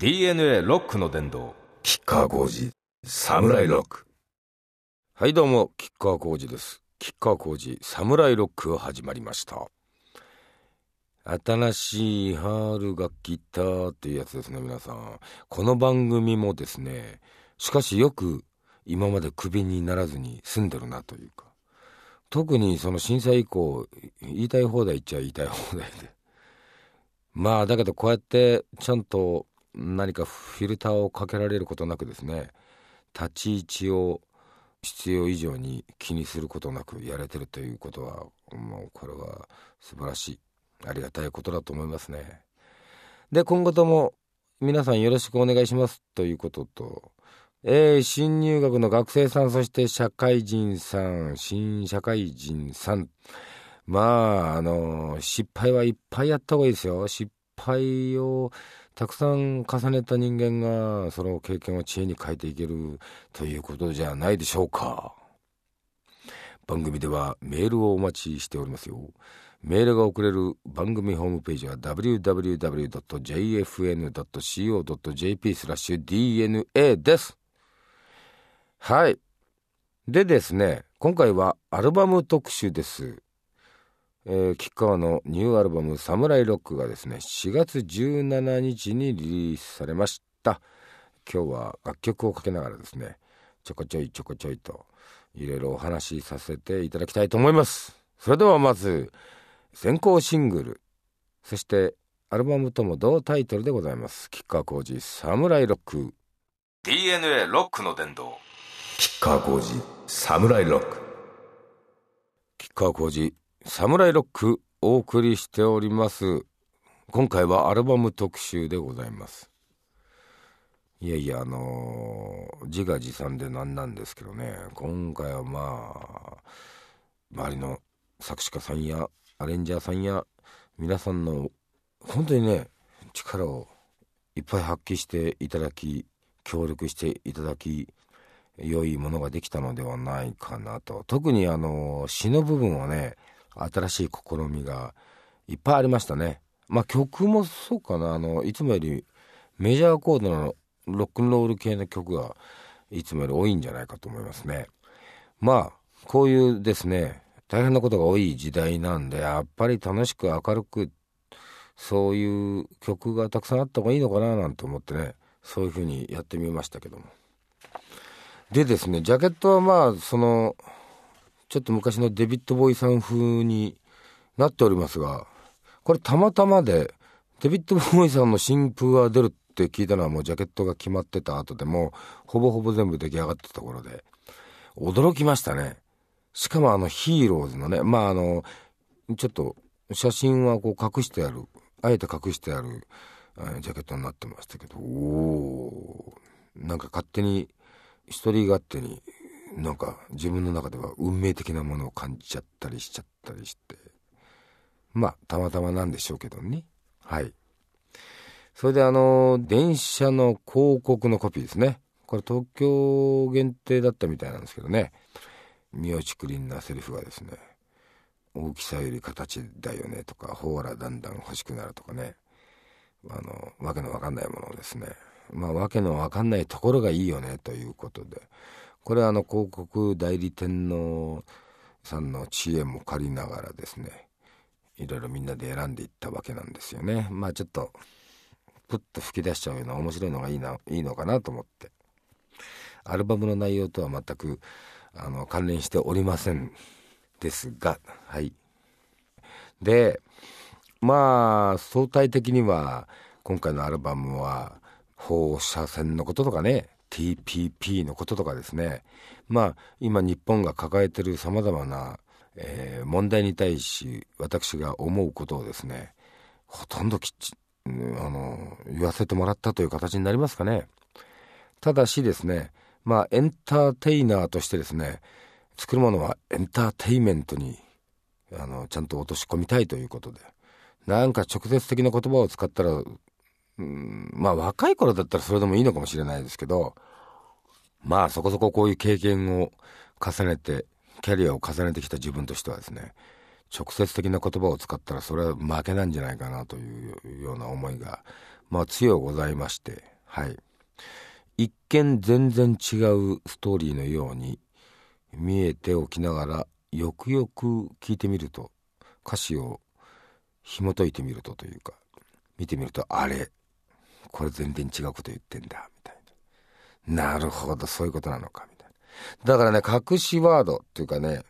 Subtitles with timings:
[0.00, 2.70] DNA ロックの殿堂吉川浩司。
[3.04, 4.06] サムライロック。
[5.12, 5.72] はいどうも。
[5.76, 6.84] 吉川浩司です。
[7.00, 9.66] 吉川浩司サムライロックが始まりました。
[11.44, 15.18] 新しい春が来たっていうやつですね皆さん。
[15.48, 17.18] この番組もですね
[17.56, 18.44] しかしよく
[18.86, 21.46] 今までクビにならずに済んでるなというか。
[22.30, 23.88] 特にその震災以降
[24.22, 26.14] 言いたい放題言っちゃ言いたい放題で。
[27.34, 29.46] まあだけどこうやってちゃんと
[29.78, 32.48] 何かフィルターをかけられることなくですね
[33.14, 34.20] 立ち位置を
[34.82, 38.26] 必要以上に気にすることなくやれてるということは
[38.56, 39.48] もうこれは
[39.80, 40.40] 素晴らしい
[40.86, 42.40] ありがたいことだと思いますね。
[43.32, 44.14] で今後とも
[44.60, 47.12] 皆さんよろしくお願いしますということと、
[47.62, 53.08] えー、新入学の学生さんそして社会人さん新社会人さん
[53.86, 58.50] まああの失敗はいっぱいやった方がいいですよ失敗を
[58.98, 62.98] たくさん重ねた人間がその経験を知恵に変えていける
[63.32, 65.14] ということじゃないでしょうか。
[66.66, 68.98] 番組ではメールをお待ちしておりますよ。
[69.62, 72.34] メールが送れる番組ホームページは www.jfn.co.jp
[75.54, 77.38] スラッシュ DNA です。
[78.80, 79.20] はい。
[80.08, 83.22] でですね今回はアルバム特集です。
[84.30, 90.60] えー、吉川のニューアルバム「サムライロック」がですね4月17日にリリースされました。
[91.32, 93.16] 今日は楽曲をかけながらですね
[93.64, 94.84] ちょこちょいちょこちょいと
[95.34, 97.96] いろいろお話しさせていただきたいと思います。
[98.18, 99.10] それではまず
[99.72, 100.80] 先行シングル
[101.42, 101.94] そして
[102.28, 104.28] アルバムとも同タイトルでございます。
[104.30, 106.12] 吉川浩司サムライロック。
[106.82, 108.36] DNA ロックの殿堂。
[108.98, 110.98] 吉川浩司サムライロック。
[112.58, 113.34] 吉川浩司
[113.70, 116.46] サムライロックお送りしております。
[117.10, 119.50] 今回はアルバム特集でございます。
[121.02, 124.54] いやいやあのー、自画自賛で何なんですけどね。
[124.72, 126.36] 今回はまあ
[127.30, 127.78] 周りの
[128.20, 129.06] 作詞家さんや
[129.36, 130.24] アレンジャーさんや
[130.78, 131.50] 皆さんの
[132.00, 132.68] 本当にね
[133.12, 133.68] 力を
[134.34, 136.06] いっぱい発揮していただき
[136.42, 137.86] 協力していただき
[138.56, 141.04] 良いものができたのではないかなと。
[141.06, 143.16] 特にあの詩の部分はね
[143.58, 144.94] 新しい試みが
[145.46, 146.40] いっぱいありましたね。
[146.68, 149.04] まあ曲もそうかなあのいつもより
[149.58, 150.54] メジャーコードの
[150.86, 152.36] ロックンロール系の曲が
[152.90, 154.66] いつもより多いんじゃないかと思いますね。
[155.40, 155.72] まあ
[156.06, 160.90] こういうですね大変なことが多い時代なんでやっぱり楽しく明るく
[161.76, 167.04] そういう曲がたくさんあった方がいいのかななんて思ってねそういうふうにやってみましたけども。
[168.52, 170.56] でですねジャケットはまあその
[171.48, 173.76] ちょっと昔のデビッド・ボーイさん風に
[174.36, 175.26] なっておりますが、
[175.82, 176.92] これたまたまで、
[177.40, 181.92] デビッド・ボーイさんの新風が出るって聞いたのはもうジャケットが決まってた後でも
[182.26, 184.04] ほぼほぼ全部出来上がってたところで、
[184.76, 185.76] 驚きましたね。
[186.34, 188.44] しかもあのヒーローズのね、まああの、
[189.16, 189.56] ちょっと
[189.92, 191.44] 写真はこう隠してある、
[191.80, 192.86] あえて隠してある、
[193.60, 197.48] ジャケットになってましたけど、おー、なんか勝手に、
[198.06, 199.02] 一人勝手に
[199.58, 203.76] なんか自分の中では運命的なものを感じちゃったりしちゃったりして。
[204.94, 206.64] まあたまたまなんでしょうけどね。
[207.00, 207.32] はい。
[208.54, 211.80] それであの電車の広告のコピーですね。
[212.06, 214.92] これ東京限定だったみたいなんですけどね。
[215.72, 217.32] 身内クリーンなセリフがですね。
[218.34, 222.14] 大きさより形だよねとかほーらだんだん欲しくなるとかね。
[223.10, 224.86] あのわけのわかんないものをですね。
[225.32, 228.22] まあわけのわかんないところがいいよねということで。
[228.88, 231.22] これはあの広告代理店の
[231.82, 234.08] さんの知恵も借りながらですね
[234.78, 237.06] いろいろみんなで選んでいったわけなんですよね。
[237.10, 237.70] まあちょっと
[238.66, 241.70] プッと吹き出しちゃうような面白いのがいいないいのかなと思って。
[242.84, 244.40] アルバムの内容とは全く
[244.94, 246.50] あの関連しておりません
[247.20, 248.32] ですがはい。
[249.60, 250.00] で
[250.80, 252.88] まあ相対的には
[253.22, 254.62] 今回のアルバムは
[254.96, 258.82] 放射線のこととかね TPP のこととかですね。
[259.28, 261.98] まあ今日本が抱えてるさまざまな、
[262.36, 265.92] えー、問題に対し私が思うことをですね
[266.46, 267.32] ほとんどきっち
[267.66, 270.66] あの言わせてもらったという形になりますかね。
[271.60, 272.50] ただしですね
[272.84, 275.00] まあエンターテイナーとしてですね
[275.56, 277.58] 作るものはエンターテイメントに
[278.32, 280.20] あのちゃんと落とし込みたいということで
[280.86, 282.82] なんか直接的な言葉を使ったら
[283.58, 286.74] うん、まあ若い頃だったらそれでもいいのかもしれないですけど、
[287.84, 289.52] まあそこそここういう経験を
[290.00, 290.66] 重ねて、
[291.00, 292.92] キャリアを重ねてきた自分としてはですね、
[293.56, 298.04] 直接的な言葉を使ったらそれは負けなんじゃないかなというような思いが
[298.50, 300.36] まあ強ございましてはい。
[301.36, 304.40] 一見全然違うストーリーのように
[305.14, 308.50] 見えておきながらよくよく聞いてみると
[309.06, 309.60] 歌詞を
[310.42, 311.74] 紐解いてみるとというか
[312.38, 313.30] 見てみるとあれ
[314.10, 315.68] これ全然違うこと言ってんだ。
[315.76, 315.96] みたい
[316.88, 317.12] な。
[317.12, 319.32] なるほどそういうことなのかみたいな。
[319.32, 321.22] だからね隠しワードっていうかね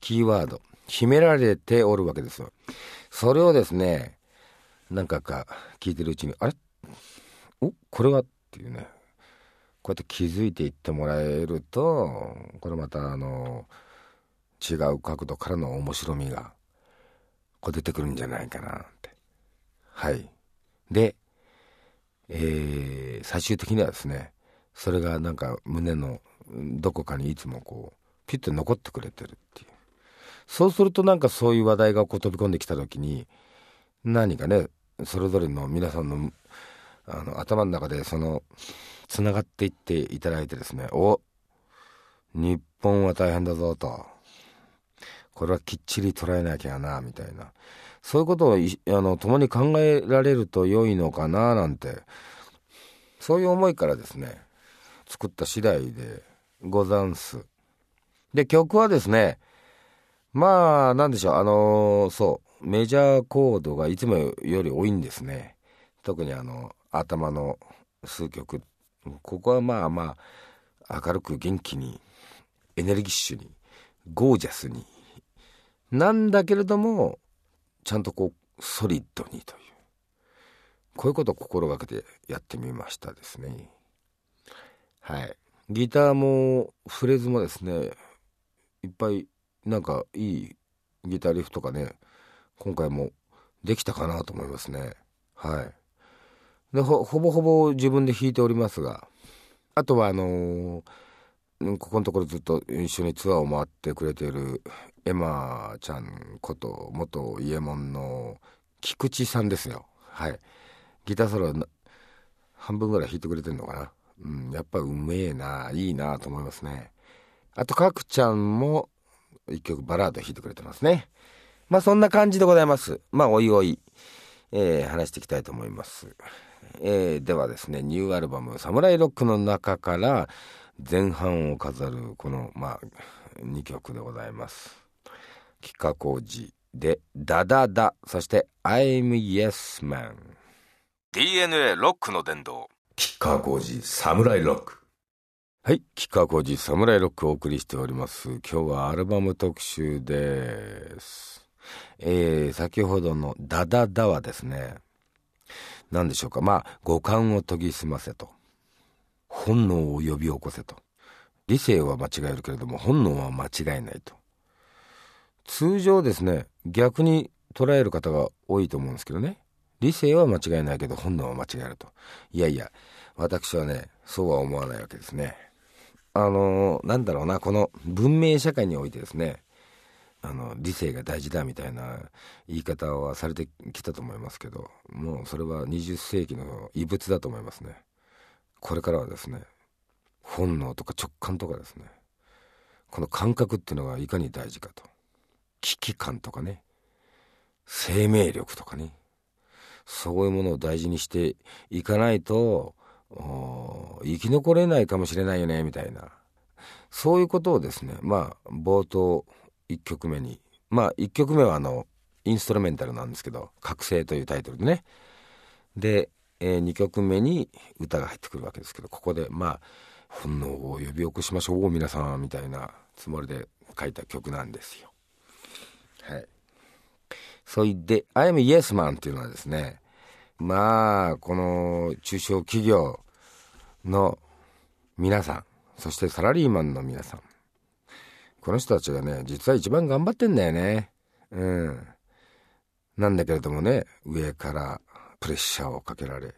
[0.00, 0.60] キーワード。
[0.86, 2.52] 秘められておるわけですよ。
[3.10, 4.18] それをですね
[4.90, 5.46] 何回か
[5.80, 6.52] 聞いてるうちにあれ？
[7.62, 7.72] お？
[7.90, 8.20] これは？
[8.20, 8.86] っていうね。
[9.82, 13.66] こうやって気づいていってもらえるとこれまたあの
[14.60, 16.52] 違う角度からの面白みが
[17.60, 19.14] こう出てくるんじゃないかなって。
[19.92, 20.30] はい。
[20.90, 21.16] で
[22.28, 24.32] えー、最終的にはですね
[24.74, 29.68] それがなんか胸のどこかにいつもこうピュッと残ってくれてるっていう。
[30.46, 33.26] そうするとなんかそういう話題がこう飛び込んできた時に
[34.04, 34.68] 何かね
[35.04, 36.32] それぞれの皆さんの
[37.06, 38.42] あの頭の中でその
[39.08, 41.20] つながっていっていただいてですねお
[42.34, 44.06] 日本は大変だぞと。
[45.34, 47.52] これはきっちり捉えなきゃなみたいな。
[48.04, 48.58] そういうことをあ
[49.00, 52.02] の共に考えられると良いのかななんて
[53.18, 54.42] そういう思いからですね
[55.08, 56.22] 作った次第で
[56.60, 57.46] ござんす。
[58.34, 59.38] で曲はですね
[60.34, 65.56] まあなんでしょうあのそうメジャーコードがいつもより多いんですね。
[66.02, 67.58] 特にあの頭の
[68.04, 68.60] 数曲。
[69.22, 70.16] ここはまあま
[70.88, 71.98] あ明るく元気に
[72.76, 73.50] エネルギッシュに
[74.12, 74.84] ゴージャスに。
[75.90, 77.18] なんだけれども
[77.84, 79.64] ちゃんとこうソリッドにという
[80.96, 83.68] こういうことを心がけてやってみましたですね。
[85.00, 85.36] はい。
[85.70, 87.90] ギターもフレーズもですね
[88.82, 89.26] いっぱい
[89.64, 90.56] なんかいい
[91.04, 91.96] ギターリフとかね
[92.58, 93.10] 今回も
[93.64, 94.94] できたかなと思いますね。
[95.34, 96.76] はい。
[96.76, 99.06] でほぼほぼ自分で弾いておりますが
[99.74, 100.82] あとはあのー、
[101.78, 104.62] ここのところずっと一緒にツアーを回ってくれている
[105.04, 108.36] エマちゃんこと元伊右衛門の
[108.80, 109.86] 菊池さんですよ。
[110.10, 110.38] はい。
[111.06, 111.52] ギターソロ
[112.54, 113.90] 半分ぐらい弾いてくれてるのかな。
[114.24, 116.92] うんやっぱうめえないいなと思いますね。
[117.54, 118.88] あと角ちゃんも
[119.48, 121.08] 一曲バラード弾いてくれてますね。
[121.68, 123.00] まあそんな感じでございます。
[123.10, 123.78] まあおいおい、
[124.56, 126.16] えー、話していきたいと思います。
[126.80, 130.28] えー、ではですねニューアルバム「サムライロック」の中から
[130.78, 132.80] 前半を飾るこのまあ
[133.40, 134.76] 2曲でございます。
[135.60, 140.14] 吉川晃司で「ダダダ」そして「I'm Yes Man」
[141.12, 142.68] DNA ロックの殿堂。
[142.96, 144.78] 吉川晃司サムライロック。
[145.64, 148.28] はい吉川晃司サムライロックをお送りしております。
[148.28, 151.43] 今日はアルバム特集です
[151.98, 154.76] えー、先ほどの「ダダダ」はですね
[155.90, 156.40] 何でしょうか。
[156.40, 158.30] まあ五感を研ぎ澄ませと。
[159.28, 160.76] 本能を呼び起こせと。
[161.46, 164.14] 理性は間違えるけれども本能は間違えないと。
[165.46, 169.38] 通常ですね逆に捉える方が多いと思うんですけどね。
[169.80, 171.88] 理性は間違えないけど本能は間違えると。
[172.32, 172.72] いやいや
[173.16, 175.36] 私はねそうは思わないわけですね。
[176.14, 179.43] あのー、なんだろうなこの文明社会においてですね
[180.24, 181.98] あの理性が大事だみたいな
[182.48, 187.76] 言い方はされてきたと思いますけどもうそれは20世紀の遺物だと思いますね。
[188.60, 189.42] これからはですね
[190.22, 191.84] 本能とか直感とかですね
[192.90, 194.82] この感覚っていうのがいかに大事かと。
[195.60, 196.62] 危機感とかね
[197.66, 198.92] 生命力とかね
[199.86, 201.36] そういうものを大事にして
[201.70, 202.74] いかないと
[204.02, 206.08] 生き残れないかもしれないよねみたいな。
[206.90, 209.26] そういうことをですねまあ冒頭
[209.68, 210.40] 1曲目に
[210.70, 211.86] まあ1曲目はあの
[212.24, 214.84] インストルメンタルなんですけど「覚醒」というタイトルでね
[215.76, 216.08] で、
[216.40, 219.60] えー、2曲目に歌が入ってくるわけですけどここでまあ
[220.08, 224.92] 本能を呼び起こしましょう皆さんみたいなつもりで書いた曲なんですよ。
[226.02, 226.26] はい。
[227.44, 229.80] そいで「I'm Yes Man」っていうのはですね
[230.38, 233.00] まあこの中小企業
[233.84, 234.18] の
[234.96, 235.44] 皆さん
[235.76, 237.20] そしてサラリーマンの皆さん
[238.44, 240.90] この人たちがね実は一番頑張ってんだよね。
[241.30, 241.86] うん。
[242.98, 244.80] なんだけれどもね上から
[245.18, 246.34] プレッシャーをかけられ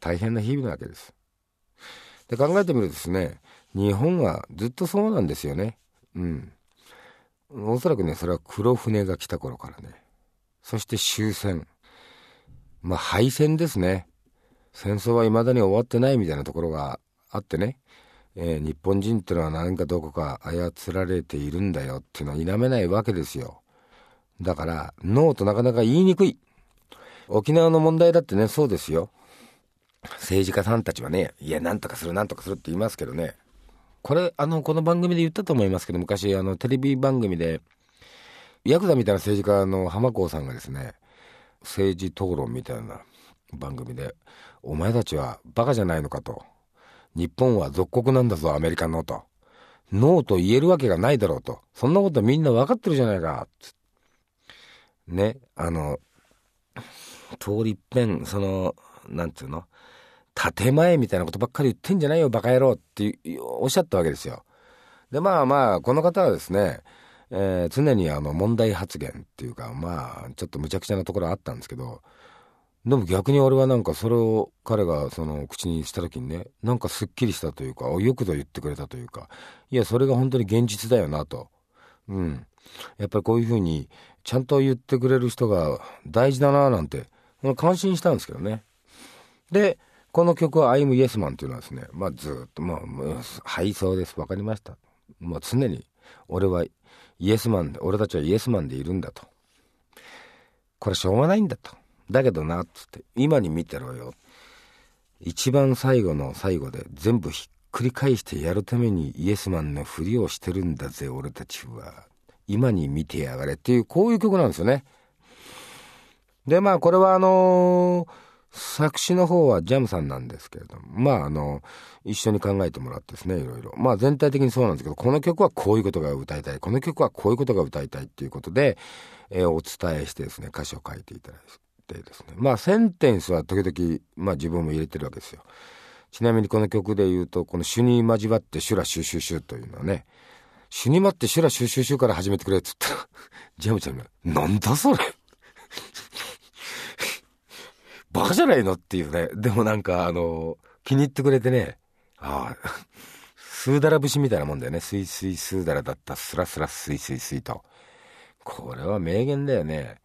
[0.00, 1.12] 大変な日々なわけです。
[2.28, 3.40] で考えてみるとですね
[3.74, 5.76] 日本はずっとそうなんですよね。
[6.14, 6.52] うん。
[7.54, 9.94] おそらくねそれは黒船が来た頃からね。
[10.62, 11.66] そして終戦。
[12.80, 14.06] まあ敗戦ですね。
[14.72, 16.98] 戦争は未だに終わってないみたいなところが
[17.30, 17.78] あってね、
[18.36, 23.62] えー、日本人ってのは何かどこか操られているんだよっていうのは否めないわけですよ。
[24.40, 26.38] だからノーとなかなか言いにくい。
[27.28, 29.10] 沖縄の問題だってねそうですよ。
[30.02, 33.34] 政治家さんたちはね、いや、なんとかする、なんとかするって言いますけどね、
[34.02, 37.60] これ、あの、この番組で言ったと思いますけど、昔、あの、テレビ番組で、
[38.64, 40.94] ヤクザみたいな政治家の浜子さんがですね、
[41.62, 43.00] 政治討論みたいな
[43.52, 44.14] 番組で、
[44.62, 46.44] お前たちはバカじゃないのかと。
[47.16, 49.24] 日本は属国なんだぞ、アメリカのと。
[49.92, 51.60] ノーと言えるわけがないだろうと。
[51.74, 53.48] そんなことみんな分かってるじゃないか。
[53.58, 53.74] つ
[55.08, 55.98] ね、あの、
[57.38, 58.74] 通りっぺん、その、
[59.08, 59.64] なんていうの？
[60.54, 64.44] 建前みたいなことばっかり言ってんじゃないよ、バカ野郎っておっしゃったわけですよ。
[65.10, 66.80] で、まあまあ、この方はですね、
[67.30, 72.02] えー、常にあの問題発言っていうか、まあ、ちょっとむちゃくちゃなところあったんですけど、
[72.86, 79.28] でも逆に俺はなんかそれを彼がその口にした時にね、なんかすっきりしたというか、よくぞ言ってくれたというか、
[79.70, 81.48] いや、それが本当に現実だよなと。
[82.08, 82.46] うん。
[82.98, 83.88] やっぱりこういうふうに
[84.22, 87.06] ちゃんと言ってくれる人が大事だななんて、
[87.56, 88.62] 感心したんですけどね。
[89.50, 89.78] で、
[90.12, 92.80] この曲は I'm Yes Man っていうのはですね、まあずっと、まあ、
[93.44, 94.18] はい、そうです。
[94.18, 94.76] わかりました。
[95.18, 95.84] もう常に、
[96.28, 96.64] 俺は
[97.18, 99.24] イエスマンで、俺たちはイエスマンでいるんだと。
[100.78, 101.76] これしょうがないんだと。
[102.10, 104.14] だけどな、っつって、今に見てろよ。
[105.20, 112.06] 一番最後の最後で全部ひっくり返してやるためにイエスマンのふりをしてるんだぜ、俺たちは。
[112.48, 114.84] 今に見てやがれっていう、こういう曲なんですよね。
[116.46, 118.08] で、まあ、これはあのー、
[118.52, 121.60] 作詞の方はジャムさんなんですけれども、まあ、あの、
[122.04, 123.74] 一緒に考えてもらってですね、いろいろ。
[123.76, 128.78] まあ、全体的にそうなんですけど、この曲はこういうことが歌いたい、この曲はこういうことが歌いたいっていうことで、
[129.30, 132.34] えー、お伝えしてですね、歌詞を書いていただいてですね。
[132.36, 135.42] まあ、センテンスは時々、まあ、自分も入れてるわけですよ。
[136.10, 140.06] ちなみにこの曲で言うと、この主に交わってシュラシュシュシュというのはね、
[140.70, 143.08] 死に待って修羅収集集から始めてくれっつったら、
[143.58, 144.98] ジャムちゃんが、なんだそれ
[148.10, 148.74] バカじゃないの？
[148.74, 149.28] っていうね。
[149.34, 151.78] でもなんか、あの、気に入ってくれてね、
[152.18, 152.56] ああ、
[153.36, 154.80] スーダラ節みたいなもんだよね。
[154.80, 157.64] スイスイスーダラダッタスラスラスイスイスイと。
[158.42, 160.00] これは名言だよね。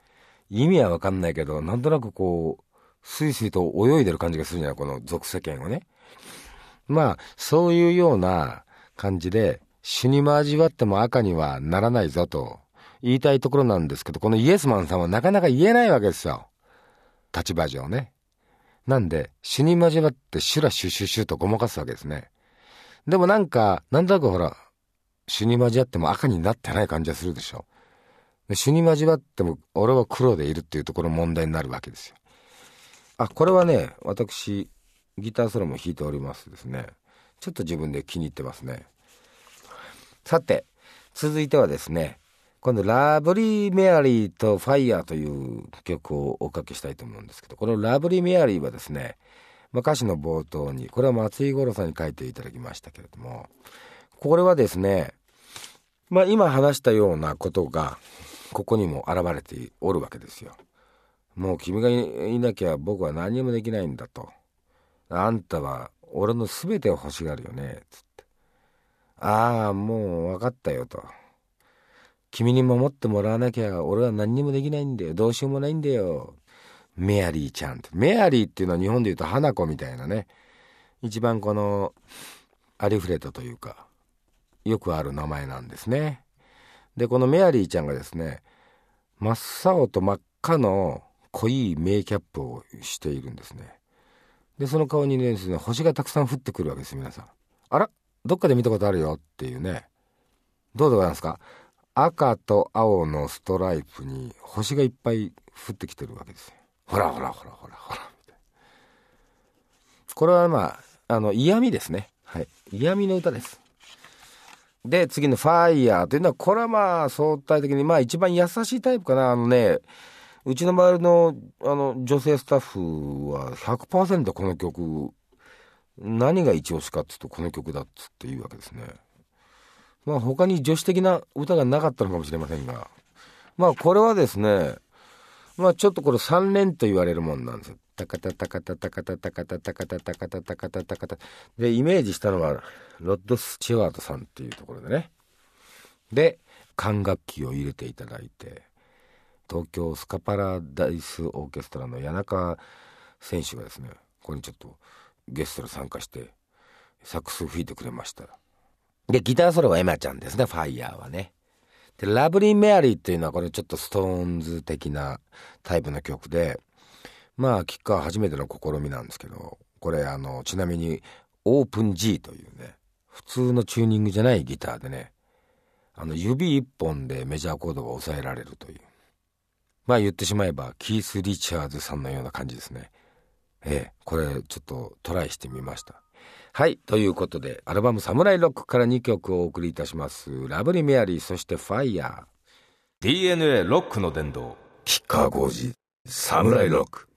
[0.51, 5.87] 意味はわかんないけど、なんとなくこう、スイスイと泳いでる感じがするじゃないこの俗世間をね。
[6.87, 8.65] まあ、そういうような
[8.97, 12.59] 感じで、死にも味わっても赤にはならないぞと
[13.01, 16.49] 言いたいところなんですけど、このイエスマンさんはなかなか言えないわけですよ。
[17.33, 18.11] 立場上ね。
[18.85, 22.29] なんで、死に交わってシュラシュシュシュとごまかすわけですね。
[23.07, 24.57] でもなんか、なんとなくほら、
[25.27, 27.65] 死に交わっても赤になってない感じがするでしょ。
[28.51, 32.15] で死に交わっても俺は黒でいるっていうところ問題になるわけですよ。
[33.15, 34.67] あ、これはね、私、
[35.17, 36.87] ギターソロも弾いておりますですね。
[37.39, 38.87] ちょっと自分で気に入ってますね。
[40.25, 40.65] さて、
[41.13, 42.19] 続いてはですね、
[42.59, 49.15] 今度、ラブリー・メアリーとファイヤーという曲をおかけしたいと思うんですけど、このラブリー・メアリーはですね、
[49.71, 53.47] まあ、歌詞の冒頭に、これは松井五郎さんに書いていただきましたけれども、
[54.19, 55.13] これはですね、
[56.09, 57.97] まあ今話したようなことが、
[58.53, 60.53] ここにも現れておるわけですよ。
[61.35, 64.29] もう君がいなきゃ僕は何もできないんだと。
[65.09, 67.81] あんたは俺の全てを欲しがるよね。
[67.89, 68.25] つって。
[69.17, 71.03] ああ、もう分かったよと。
[72.31, 75.13] 君に守ってもらわなきゃ俺は何にもできないんだよ。
[75.13, 76.35] どうしようもないんだよ。
[76.95, 80.27] メアリーちゃんメアリーっていうのは日本で言うと花子みたいなね。
[81.01, 81.93] 一番この
[82.77, 83.87] ありふれたというか、
[84.65, 86.23] よくある名前なんですね。
[86.97, 88.41] で、このメアリーちゃんがですね、
[89.19, 93.79] 真っ青と真っ赤の濃いメイキャップをしているんですね。
[94.57, 97.25] で、その顔に、ですね、星がたくさん降ってくるわけです、皆さん。
[97.69, 97.89] あら
[98.25, 99.87] どっかで見たことあるよっていうね。
[100.75, 101.39] どうでございますか？
[101.95, 105.33] 赤と青のストライプに星がいっぱい
[105.67, 106.53] 降ってきてるわけですよ。
[106.85, 107.99] ほらほらほらほらほら。
[110.13, 112.09] これはまあ、あの、嫌味ですね。
[112.23, 112.47] はい。
[112.71, 113.59] 嫌味の歌です。
[114.85, 119.31] で、次のファイヤーというのは、これはまあ、相対的に、まあ一番優しいタイプかな。
[119.31, 119.79] あのね、
[120.45, 125.11] うちの周りの、あの、女性スタッフは100%この曲
[125.97, 128.81] 何が一押しかっつうとこの曲だっつって言うわけですね。
[130.05, 132.89] まあ他に女子的な歌がなかったのかもしれませんが、
[133.57, 134.75] まあこれはですね、
[135.57, 137.77] まあちょっとこれ3連と言われるもんなんですよ。
[137.95, 141.17] タカタタカタタカタタカタタカタタカタタカタタカタ。
[141.57, 142.63] で、イメージしたのは
[142.99, 145.11] ロッド・スチュワートさんっていうところでね。
[146.11, 146.39] で、
[146.75, 148.63] 管楽器を入れていただいて、
[149.49, 152.57] 東京スカパラダイスオーケストラの谷中
[153.19, 153.89] 選手がですね、
[154.21, 154.77] ここにちょっと
[155.27, 156.31] ゲストで参加して
[157.03, 158.25] サックス吹いてくれました
[159.07, 161.33] でギターソロはエマちゃんですねファイヤーはね
[162.01, 165.19] でラブリー・メアリーっていうのはこれちょっとストーンズ的な
[165.61, 166.59] タイプの曲で
[167.37, 171.03] まあキッカー初めての試みなんですけどこれあのちなみに
[171.45, 172.75] オープン G というね
[173.07, 175.11] 普通のチューニングじゃないギターでね
[175.93, 178.79] あの指一本でメジャーコードが抑えられるという。
[179.85, 182.89] まあ言ってしまえばキース・リチャーズさんのような感じですね。
[183.63, 186.01] ええこれちょっとトライしてみました。
[186.53, 192.23] はいということでアルバム「サムライロック」から2曲をお送りいたします「ラブリー・メアリー」そして「ファイヤー」
[193.01, 195.71] DNA ロックの殿堂吉川浩司
[196.05, 197.07] サムライロック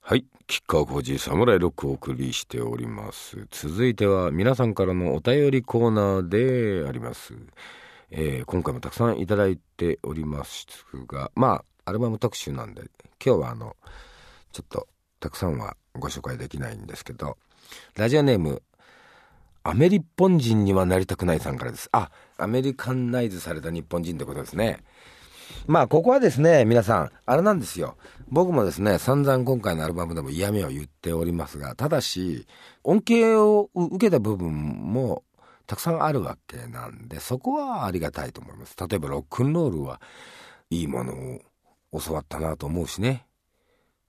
[0.00, 0.26] はい。
[0.48, 3.46] 吉川浩司サムライロックをお送りしております。
[3.52, 6.28] 続いては皆さんからのお便りコーナー
[6.82, 7.34] であります。
[8.10, 10.66] えー今回もたくさんいただいております
[11.06, 12.82] が、まあ、アルバム特集なんで、
[13.24, 13.76] 今日はあの、
[14.50, 14.88] ちょっと
[15.20, 17.38] たくさんはご紹介できないんですけど、
[17.96, 18.62] ラジオネーム、
[19.62, 21.88] アメリッポン人にはなりたくないさんからです。
[21.92, 24.82] あ、アメリカンナイズされた日本人ってことですね。
[25.66, 27.96] まあここはですね皆さんあれなんですよ
[28.28, 32.46] 僕もですね散々今回のアルバムでも嫌味を言っておりますがただし
[32.84, 35.22] 恩恵を受けた部分も
[35.66, 40.00] たくさんあるわけなんでそこはありがたいと思います例えばロックンロールは
[40.70, 41.12] いいもの
[41.92, 43.26] を教わったなと思うしね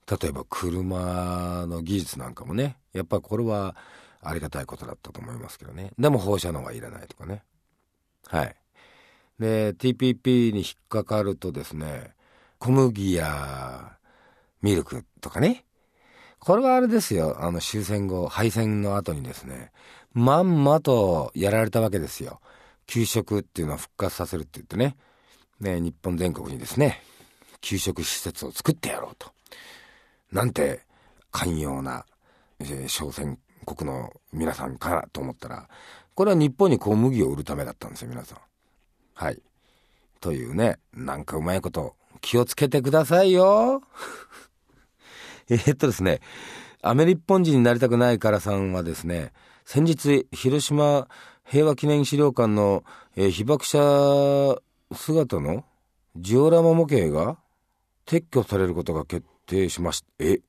[0.10, 3.76] 例えば車の技術なんかもねやっぱこれは
[4.22, 5.92] ありがたいことだったと思いますけどね。
[6.00, 7.44] でも放射能はいらないとかね。
[8.28, 8.56] はい。
[9.40, 12.12] で TPP に引っかかるとですね
[12.60, 13.98] 小麦や
[14.62, 15.66] ミルクとかね。
[16.40, 17.38] これはあれですよ。
[17.40, 19.72] あの終戦後敗戦の後にですね
[20.14, 22.40] まんまとやられたわけですよ。
[22.88, 24.96] 給食っていうのは復活させるって言ってね。
[25.60, 27.02] ね日本全国にですね
[27.62, 29.32] 給食施設を作ってやろうと。
[30.34, 30.82] なんて
[31.32, 32.06] 寛容な、
[32.60, 35.70] えー小戦国の皆さんからと思ったら
[36.16, 38.38] これは日本に小麦を売るためだったんですよ皆さん
[39.16, 39.42] はい。
[40.20, 43.84] というね、なんかうまいこと気をつけてくださいよ。
[45.50, 46.22] えっとですね、
[46.82, 49.34] アメリカ本人になりたくないからさんはですね、
[49.66, 51.08] 先日、広島
[51.46, 52.84] 平和記念資料館の、
[53.16, 54.58] えー被爆者
[54.96, 55.66] 姿の
[56.16, 57.38] ジオラマ模型が
[58.06, 60.08] 撤去されることが決定しました。
[60.20, 60.40] え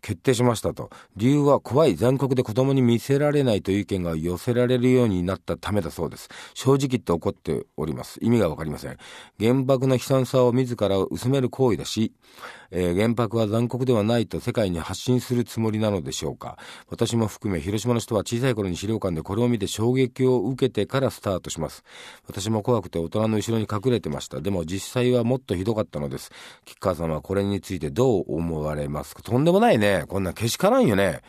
[0.00, 0.90] 決定しましたと。
[1.16, 6.28] 理由は怖い残酷で子供に見せられないという意見が寄せられるようになったためだそうです。
[6.54, 8.18] 正直言って怒っております。
[8.22, 8.96] 意味がわかりません。
[9.38, 12.12] 原爆の悲惨さを自ら薄める行為だし、
[12.70, 16.58] えー原爆は残酷ではないと世界に発信するつもりなのでしょうか。
[16.88, 21.82] 私も含め広島の人は小さい頃に資料館でこれを見て衝撃を受けてからスタートします。
[22.26, 24.40] 私も怖くて大人の後ろに隠れてました。
[24.40, 26.30] でも実際はもっとひどかったのです。
[26.64, 29.22] 吉川さんはこれについてどう思われますか？
[29.22, 29.89] とんでもないね。
[29.98, 31.20] ねこんなけしからんよね。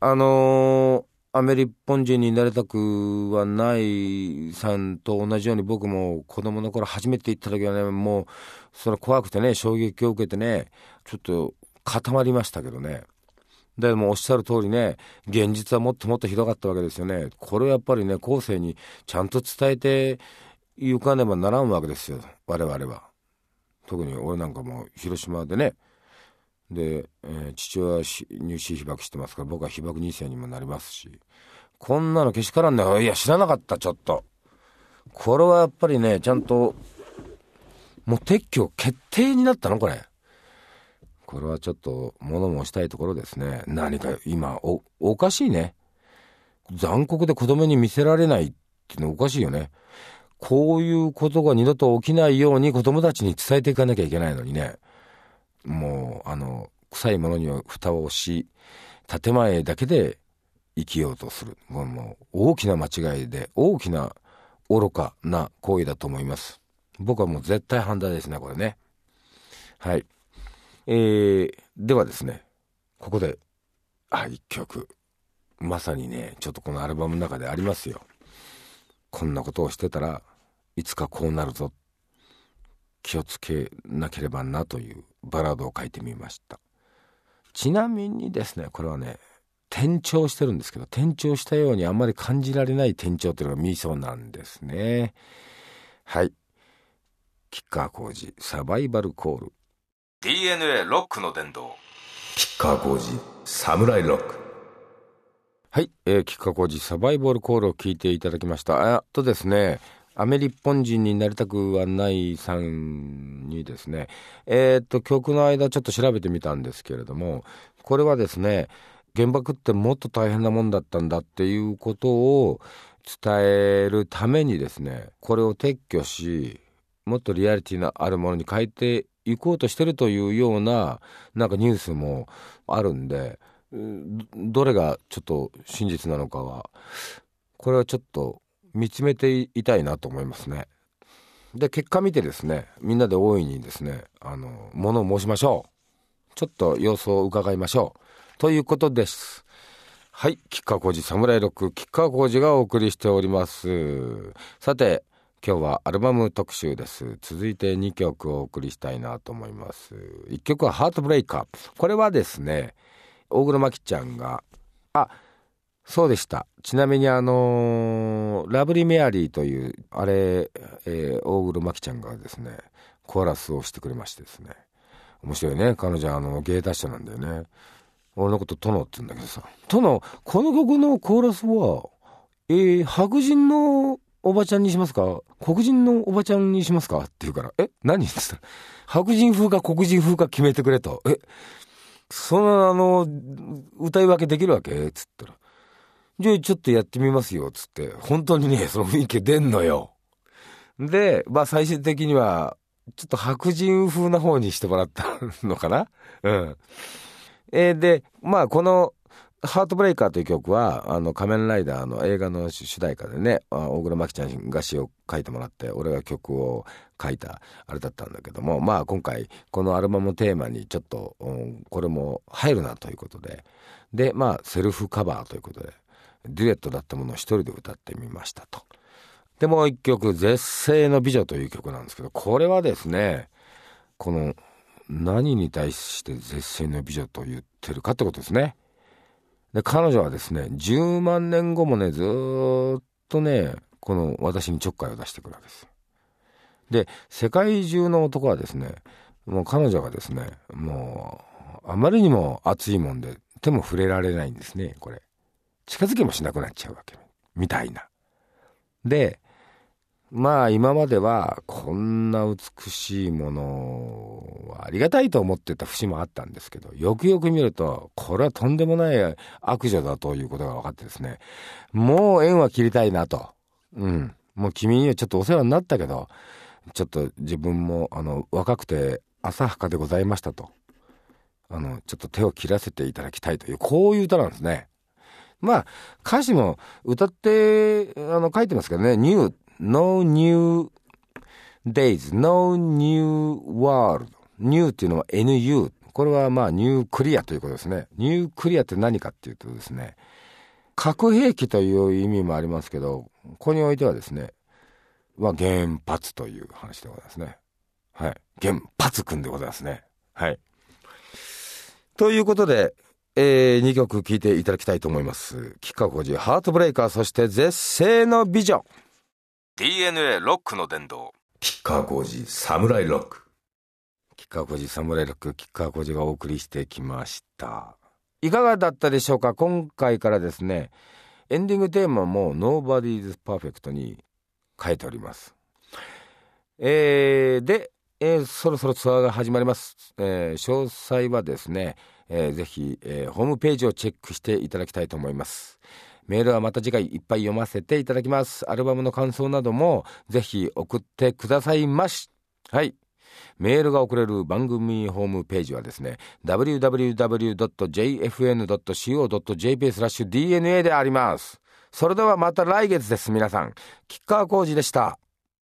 [0.00, 8.26] あのーアメリカ本人になりたくはないさんと同じように僕も子供の頃初めて行った時はねもう
[8.72, 10.70] それ怖くてね衝撃を受けてね
[11.04, 11.52] ちょっと
[11.84, 13.02] 固まりましたけどね。
[13.76, 14.96] でもおっしゃる通りね
[15.28, 17.28] 現実はもっともっとひどかったわけですよね。
[17.36, 20.18] これをやっぱりね後世にちゃんと伝えて
[20.78, 23.10] いかねばならんわけですよ我々は。
[23.86, 25.74] 特に俺なんかも広島でね
[26.70, 28.02] で、えー父親は
[28.40, 31.10] 入試被爆してますから僕は被爆2世にもなりますし
[31.78, 34.24] こんなのけしからんだよいや知らなかったちょっと。
[35.12, 36.74] これはやっぱりねちゃんと
[38.04, 39.78] もう撤去決定になったの？
[39.78, 40.02] これ。
[41.26, 43.64] これはちょっと物申したいところですね。
[43.66, 45.74] 何か今おおかしいね。
[46.72, 48.52] 残酷で子供に見せられないっ
[48.88, 49.70] ていうのおかしいよね。
[50.38, 54.76] こういうことが二度と起きないように子供たちに伝えていかなきゃいけないのにね。
[55.66, 58.46] もうあの臭いものには蓋をし
[59.06, 60.18] 建前だけで
[60.76, 61.56] 生きようとする。
[61.68, 64.14] これもう大きな間違いで大きな
[64.68, 66.60] 愚かな行為だと思います。
[66.98, 68.76] 僕はもう絶対反対ですねこれね。
[69.78, 70.06] はい。
[70.86, 72.42] えー、ではですね
[72.98, 73.38] ここで
[74.10, 74.88] あ一曲。
[75.58, 78.02] まさにねちょっとこのアルバムの中でありますよ。
[79.10, 80.22] こんなことをしてたら
[80.76, 81.72] いつかこうなるぞ。
[83.02, 86.58] 気をつけなければなというバラードを書いてみました。
[87.52, 89.18] ちなみにですねこれはね
[89.70, 95.14] 転調してるんですけど転調したようにあんまり感じられない転調というのがミソなんですね。
[96.04, 96.32] はい。
[97.50, 99.52] 吉川浩司サバイバルコール。
[100.20, 101.76] DNA ロックの殿堂
[102.34, 104.34] 吉川浩司サムライロック。
[105.70, 108.96] はい、えー、吉川浩司サバイバルコールを聞いていただきました。
[108.96, 109.80] あとですね
[110.16, 114.08] アメリカ本人になりたくはないさんにですね
[114.46, 117.44] えーっと曲の間ちょっと調べてみたんですけれども
[117.82, 118.68] これはですね
[119.14, 122.60] 原爆ってもっと大変なもんだったんだっていうことを
[123.22, 126.60] 伝えるためにですねこれを撤去し
[127.04, 131.00] もっとリアリティのあるものに変えていこうとしてるというような
[131.34, 132.28] なんかニュースも
[132.66, 133.38] あるんで
[133.72, 136.70] どれがちょっと真実なのかは
[137.56, 138.40] これはちょっと
[138.76, 140.68] 見つめていたいなと思いますね。
[141.54, 146.34] で結果見てですねみんなで大いにですねあの物を申しましょう。
[146.34, 148.38] ちょっと様子を伺いましょう。
[148.38, 149.44] ということです。
[150.12, 154.32] はい吉川浩司サムライロック吉川浩司がお送りしております。
[154.60, 155.04] さて
[155.46, 157.18] 今日はアルバム特集です。
[157.22, 159.94] 続いて2曲お送りしたいなと思います。
[160.28, 161.70] 1曲はハートブレイカー。
[161.78, 162.74] これはですね
[163.30, 164.42] 大黒摩季ちゃんが
[164.92, 165.08] あ
[165.88, 166.46] そうでした。
[166.64, 170.50] ちなみにあのー、ラブリーメアリーというあれ、
[170.84, 172.58] えー、大黒摩季ちゃんがですね
[173.04, 174.50] コーラスをしてくれましてですね。
[175.22, 175.76] 面白いね。
[175.76, 177.44] 彼女あの芸達者なんだよね。
[178.16, 179.42] 俺のこと殿って言うんだけどさ。
[179.68, 181.88] 殿この曲のコーラスは
[182.48, 185.20] えー、白人のおばちゃんにしますか？
[185.40, 186.98] 黒人のおばちゃんにしますか？
[186.98, 187.52] って言うから。
[187.58, 187.70] え？
[187.84, 188.34] 何って言った？
[188.34, 188.42] ら
[188.86, 191.00] 白人風か黒人風か決めてくれと。
[191.06, 191.20] え？
[192.10, 193.06] そのあの
[193.78, 194.90] 歌い分けできるわけ？
[194.90, 195.34] つったら。
[196.18, 197.92] じゃあちょっとやってみますよ、つって。
[198.00, 199.92] 本当にね、 その雰囲気出んのよ。
[200.78, 202.56] で、まあ最終的には、
[202.94, 205.04] ちょっと白人風な方にしてもらった
[205.42, 205.88] のかな？
[206.22, 206.56] うん。
[207.52, 208.94] えー、で、まあこの、
[209.42, 216.64] ハートブレイカーという曲は、あの、仮面ライダーの映画の主題歌でね、大黒摩季ちゃんが詩を書いてもらって、俺が曲を
[217.00, 223.44] 書いたあれだったんだけども、まあ今回、このアルバムテーマにちょっと、うん、これも入るなということで、
[223.92, 225.72] で、まあセルフカバーということで、
[226.28, 228.62] デュエットだったものを一人で歌ってみましたと。
[229.38, 233.28] でもう一曲「絶世の美女」という曲なんですけどこれはですね
[233.98, 234.34] この
[234.88, 238.56] 何に対して絶世の美女と言ってるかってことですね。
[239.52, 245.66] で彼女はですね10万年後もねずっとねこの私にちょっかいを出してくるわけです。
[246.70, 248.74] で世界中の男はですね
[249.26, 251.24] もう彼女がですねも
[251.64, 255.02] うあまりにも熱いもんで手も触れられないんですねこれ。
[255.66, 256.96] 近づけもしなくなっちゃうわけ
[257.34, 257.86] みたいな。
[258.84, 259.18] で
[260.12, 271.18] まあ今まではこんな美しいものはありがたいと思ってた節もあったんですけどよくよく見るとこれはとんでもない悪女だということが分かってですね
[271.72, 273.30] もう縁は切りたいなと。
[273.74, 274.14] うん。
[274.36, 276.08] もう君にはちょっとお世話になったけど
[276.72, 280.50] ちょっと自分もあの若くて浅はかでございましたと。
[281.48, 284.68] あのちょっと手を切らせていただきたいというこういう歌なんですね。
[285.40, 285.66] まあ、
[286.04, 290.70] 歌詞も歌って、あの、書いてますけどね、new, no new
[291.66, 294.06] days, no new world,
[294.38, 295.72] new っていうのは nu。
[295.92, 297.88] これはまあ、ニュークリアということですね。
[297.96, 299.96] ニュークリアって何かっていうとですね、
[300.74, 304.34] 核兵器という意味もありますけど、ここにおいてはですね、
[305.18, 307.38] は原発という話でございますね。
[307.94, 308.14] はい。
[308.42, 309.84] 原発くんでございますね。
[310.12, 310.38] はい。
[311.96, 312.74] ということで、
[313.18, 315.56] えー、2曲聴いていただきたいと思います。
[315.62, 318.62] 吉川浩司、ハートブレイカー、そして絶世の美女。
[319.56, 321.14] DNA ロックの殿堂。
[321.40, 323.22] 吉川浩司、サムライロック。
[324.16, 327.78] 吉川浩司、サムライロック、吉川浩司がお送りしてきました。
[328.20, 329.32] いかがだったでしょうか？
[329.32, 330.70] 今回からですね、
[331.30, 333.96] エンディングテーマも Nobody's Perfect に
[334.62, 335.34] 変えております。
[336.58, 339.94] えー、で、えー、そろそろツアーが始まります。
[339.96, 341.76] えー、詳細はですね、
[342.08, 345.58] えー、ぜひ、えー、ホームページをチェックしていただきたいと思います。
[346.06, 348.48] メールはまた次回いっぱい読ませていただきます。
[348.50, 352.10] アルバムの感想などもぜひ送ってくださいまし。
[352.50, 352.74] はい。
[353.38, 356.92] メールが送れる番組ホームページはですね、www.jfn.co.jp
[359.72, 361.40] スラッシュ DNA であります。
[361.72, 363.52] それではまた来月です、皆さん。
[363.88, 364.98] 吉川浩司でした。